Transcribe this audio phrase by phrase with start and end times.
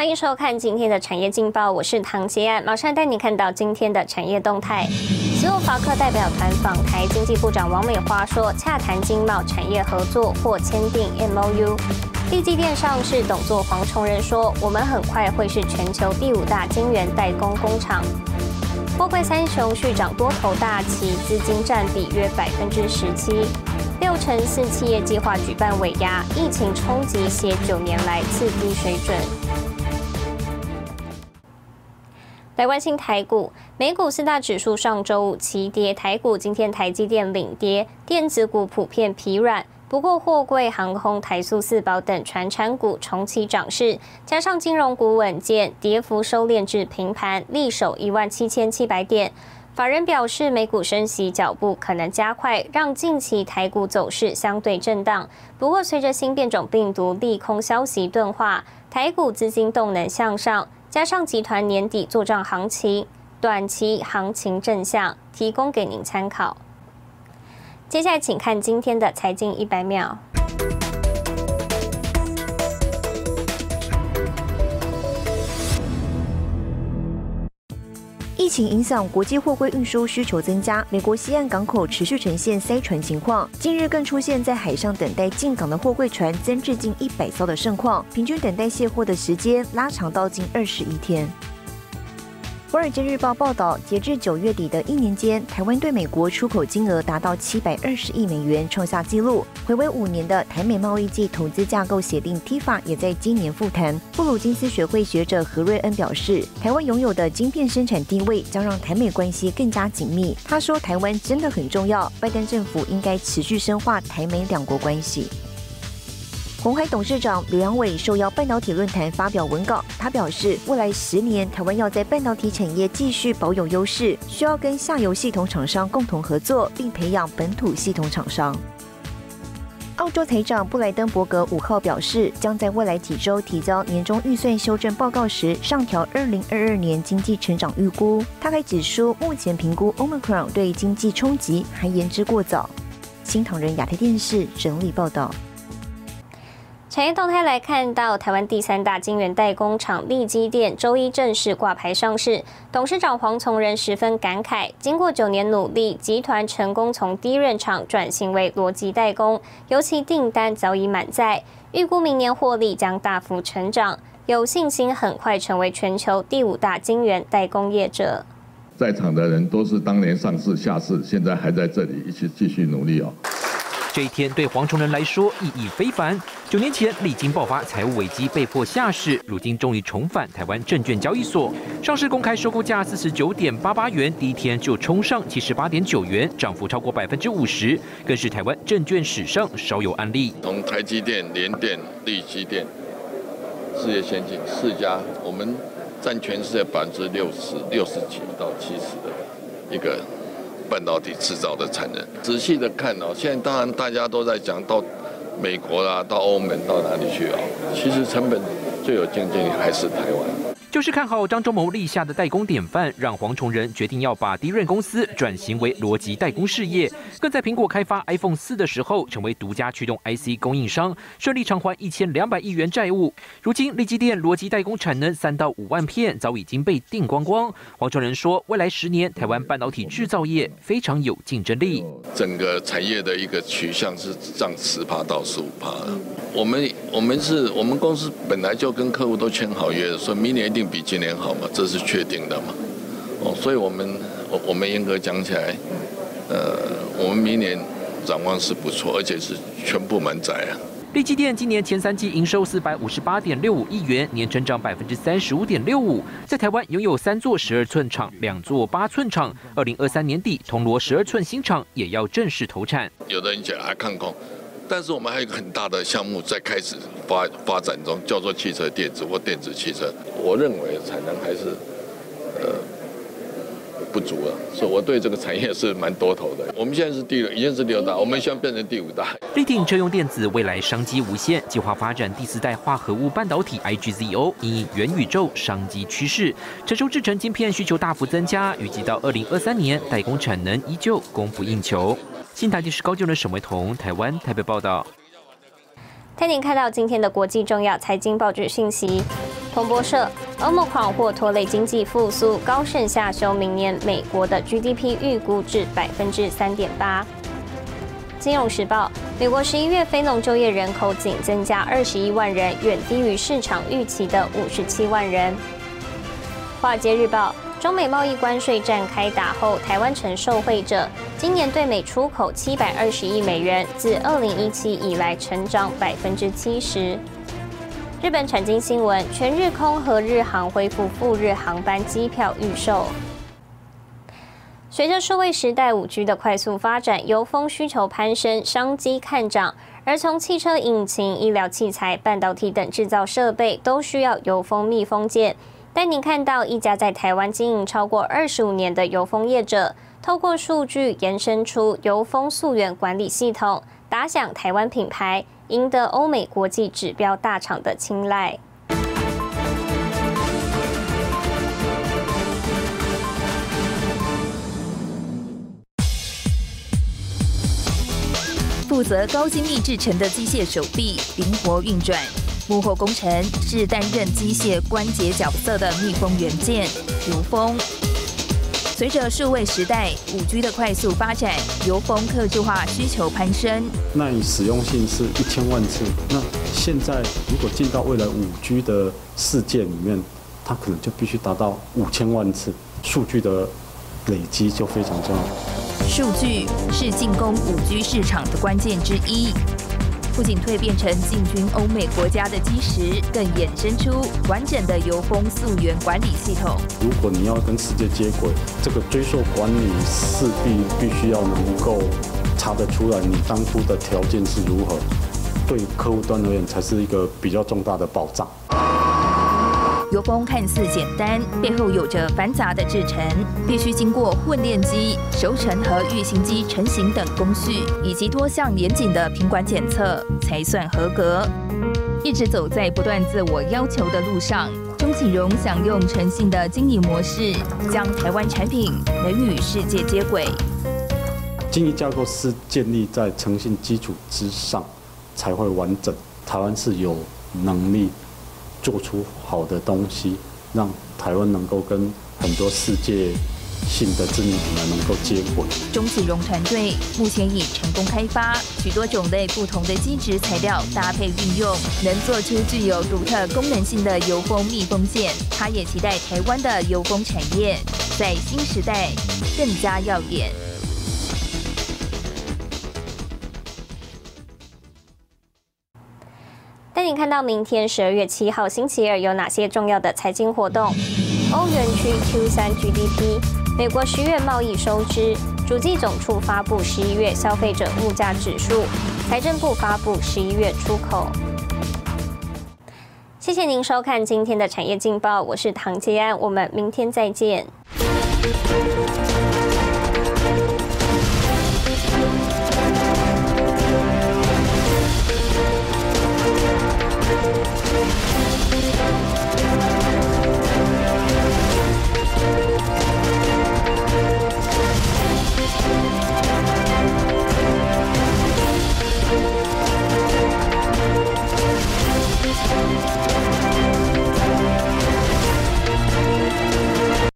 [0.00, 4.86] 欢迎收看今天的产业劲报，我是唐杰安，马上带你看到今天的产业动态。
[5.38, 11.78] 斯洛伐克代表团访台，经济部长王美花说，洽谈经贸产业合作或签订 MOU。
[12.30, 18.02] 地基电上市董座黄崇仁说，我们很快会是全球第五大晶圆代工工厂。
[18.98, 23.44] 货柜三雄续涨多头大旗，资金占比约百分之十七。
[24.00, 29.14] 六成四企业计划举办尾牙，疫情冲击携九年来次低水准。
[32.60, 39.64] 来关心台股，美股四大指数上周五齐跌，台股今天台积电领跌，电子股普遍疲软。
[39.88, 49.32] 不过货柜、航空、台塑、四宝等传产股重启涨势，加上金融股稳健，跌幅收敛至平盘，力守一万七千七百点。
[49.74, 55.26] 法人表示，美股升息脚步可能加快，让近期台股走势相对震荡。
[55.58, 60.68] 不过，随着新变种病毒利空消息钝化，台股资金动能向上。
[60.90, 63.06] 加上集团年底做账行情，
[63.40, 66.56] 短期行情正向，提供给您参考。
[67.88, 70.18] 接下来，请看今天的财经一百秒。
[78.50, 83.48] 情影响国际货柜运输需求增加，美国西岸港口持续呈现塞船情况。
[83.60, 91.26] 近日更出现在海上等待进港的货柜船增至近一百艘的盛况，平均等待卸货的时间拉长到近二十一天。
[92.70, 99.44] 《华尔街日报》报道，截至九月底的一年间，台湾对美国出口金额达到七百二十亿美元，创下纪录。
[99.66, 104.00] 回归五年的台美贸易暨投资架构协定 （TIFA） 也在今年复谈。
[104.12, 110.36] 布鲁金斯学会学者何瑞恩表示，台湾拥有的晶片生产地位将让台美关系更加紧密。
[110.44, 115.26] 他说：“台湾真的很重要，拜登政府应该持续深化台美两国关系。”
[116.62, 128.54] 红海董事长刘阳伟受邀半导体论坛发表文稿，他表示，未来十年台湾要在半导体产业继续保有优势，需要跟下游系统厂商共同合作，并培养本土系统厂商。
[129.96, 138.22] 澳洲财长布莱登伯格五号表示，将在未来几周提交年终预算修正报告时，上调二零二二年经济成长预估。
[138.38, 142.68] 他还指出，目前评估 Omicron 对经济冲击还言之过早。
[143.24, 145.34] 新唐人亚太电视整理报道。
[146.90, 152.42] 产业动态来看到，台湾第三大晶圆代工厂利基电周一正式挂牌上市。
[152.72, 163.96] 董事长黄从仁十分感慨，经过九年努力，集团成功从低润厂转型为逻辑代工，尤其订单早已满载，预估明年获利将大幅成长，
[164.26, 168.26] 有信心很快成为全球第五大晶圆代工业者。
[168.76, 173.12] 在场的人都是当年上市下市，现在还在这里一起继续努力哦。
[173.92, 176.20] 这一天对黄崇仁来说意义非凡。
[176.48, 181.52] 九年前历经爆发财务危机，被迫下市，如今终于重返台湾证券交易所。
[181.82, 190.32] 上市公开收购价四十九点八八元，第一天就冲上七十八点九元，涨幅超过百分之五十，更是台湾证券史上少有案例。
[190.42, 192.64] 从台积电、联电、力积电、
[193.76, 195.56] 事业先进四家，我们
[196.00, 199.98] 占全世界百分之六十六十几到七十的一个。
[200.70, 204.82] 半导体制造的产能，仔细的看哦，现在当然大家都在讲到
[205.42, 207.38] 美国啦，到欧盟到哪里去啊？
[207.74, 208.40] 其实成本
[208.84, 210.49] 最有竞争力还是台湾。
[210.70, 216.88] 就是看好张忠谋立下的代工典范，让黄崇仁决定要把迪润公司转型为逻辑代工事业，
[217.18, 223.12] 更在苹果开发 iPhone 四的时候，成为独家驱动 IC 供应商，顺利偿还一千两百亿元债务。
[223.42, 227.52] 如今立基电逻辑代工产能三到五万片，早已经被订光光。
[227.76, 235.74] 黄崇仁说，未来十年台湾半导体制造业非常有竞争力，整个产业的一个取向是涨十趴到十五趴。
[236.32, 240.59] 我们我们是我们公司本来就跟客户都签好约，说明年一定。
[240.66, 241.48] 比今年好嘛？
[241.52, 242.54] 这是确定的嘛？
[243.22, 243.96] 哦，所以我们
[244.30, 245.54] 我我们严格讲起来，
[246.28, 246.56] 呃，
[246.98, 247.58] 我们明年
[248.04, 249.34] 展望是不错，而且是
[249.64, 250.56] 全部满载啊。
[250.92, 256.02] 立基电今年前三季营收四百五十八点六五亿元，年成长百分之三十五点六五。
[256.26, 259.32] 在台湾拥有三座十二寸厂，两座八寸厂。
[259.54, 262.90] 二零二三年底，铜锣十二寸新厂也要正式投产。
[263.06, 264.12] 有的人讲还看空。
[264.70, 266.76] 但是我们还有一个很大的项目在开始
[267.08, 269.92] 发发展中，叫做汽车电子或电子汽车。
[270.16, 271.56] 我认为产能还是
[272.40, 272.54] 呃
[273.92, 276.52] 不足了，所以我对这个产业是蛮多头的。
[276.56, 279.08] 我们现在是第六，已经是第六大，我们希望变成第五大。
[279.34, 286.34] 力挺车用电子未来商机无限，计划发展第四代化合物半导体 IGZO，因元宇宙商机趋势，
[286.66, 291.96] 成熟制成晶片需求大幅增加，预计到二零二三年代工产能依旧供不应求。
[292.34, 294.86] 新台电视高就的沈维彤，台湾台北报道。
[296.16, 299.02] 带您看到今天的国际重要财经报纸信息。
[299.54, 300.08] 彭博社，
[300.42, 307.06] 欧盟狂或拖累经济复苏，高盛下修明年美国的 GDP 预估至百分之三点八。
[308.18, 315.36] 金融时报，美国十一月非农就业人口仅增加二十一万人，远低于市场预期的五十七万人。
[316.62, 320.88] 华尔街日报，中美贸易关税战开打后，台湾成受惠者，
[321.18, 326.98] 今年对美出口七百二十亿美元，自二零一七以来成长百分之七十。
[328.02, 332.86] 日本产经新闻：全日空和日航恢复赴日航班机票预售。
[334.70, 339.54] 随着数位时代五 G 的快速发展，油封需求攀升，商机看涨。
[339.84, 345.36] 而从汽车引擎、医疗器材、半导体等制造设备，都需要油封密封件。
[345.74, 355.26] 带您看到一家在台湾经营超过二十五年的油封业者，透过数据延伸出油封溯源管理系统，打响台湾品牌。
[355.50, 358.38] 赢得欧美国际指标大厂的青睐。
[368.68, 371.98] 负责高精密制成的机械手臂灵活运转，
[372.48, 376.66] 幕后工程是担任机械关节角色的密封元件
[377.06, 377.58] 如封。
[378.80, 381.34] 随着数位时代五 G 的快速发展，
[381.66, 383.62] 油封客制化需求攀升。
[383.92, 386.18] 那你使用性是一千万次，那
[386.54, 390.02] 现在如果进到未来五 G 的世界里面，
[390.46, 393.46] 它可能就必须达到五千万次，数据的
[394.06, 395.86] 累积就非常重要。
[395.86, 399.34] 数据是进攻五 G 市场的关键之一。
[400.14, 406.56] 不仅蜕变成进军欧美国家的基石，更衍生出完整的油封溯源管理系统。
[406.80, 408.30] 如果你要跟世界接轨，
[408.62, 411.78] 这个追溯管理势必必须要能够
[412.36, 414.76] 查得出来，你当初的条件是如何，
[415.46, 418.28] 对客户端而言才是一个比较重大的保障。
[419.90, 423.02] 油封看似简单，背后有着繁杂的制程，
[423.44, 431.28] 必须经过混炼机、熟成和预型机成型等工序，以及多项严谨的品管检测，才算合格。
[432.04, 434.48] 一直走在不断自我要求的路上，
[434.78, 437.34] 钟启荣想用诚信的经营模式，
[437.72, 438.72] 将台湾产品
[439.02, 440.28] 能与世界接轨。
[441.50, 444.64] 经营架构是建立在诚信基础之上，
[445.16, 445.92] 才会完整。
[446.24, 446.96] 台湾是有
[447.42, 447.90] 能力。
[448.62, 450.16] 做出好的东西，
[450.52, 453.12] 让台湾能够跟很多世界
[453.68, 455.44] 性的知名品牌能够接轨。
[455.72, 465.12] 钟启荣团队目前已成功开发许多种类不同的基质材料搭配运用，能做出具有独特功能性的油封密封件。
[465.30, 467.58] 他也期待台湾的油封产业
[467.98, 468.90] 在新时代
[469.38, 470.32] 更加耀眼。
[476.80, 480.74] 带你看到明天十二月七号星期二有哪些重要的财经活动：
[481.30, 483.20] 欧元区 Q 三 GDP，
[483.58, 485.14] 美国十月贸易收支，
[485.46, 488.62] 主计总处发布十一月消费者物价指数，
[489.10, 491.06] 财政部发布十一月出口。
[493.18, 497.46] 谢谢您收看今天的产业劲报，我是唐杰安，我们明天再见。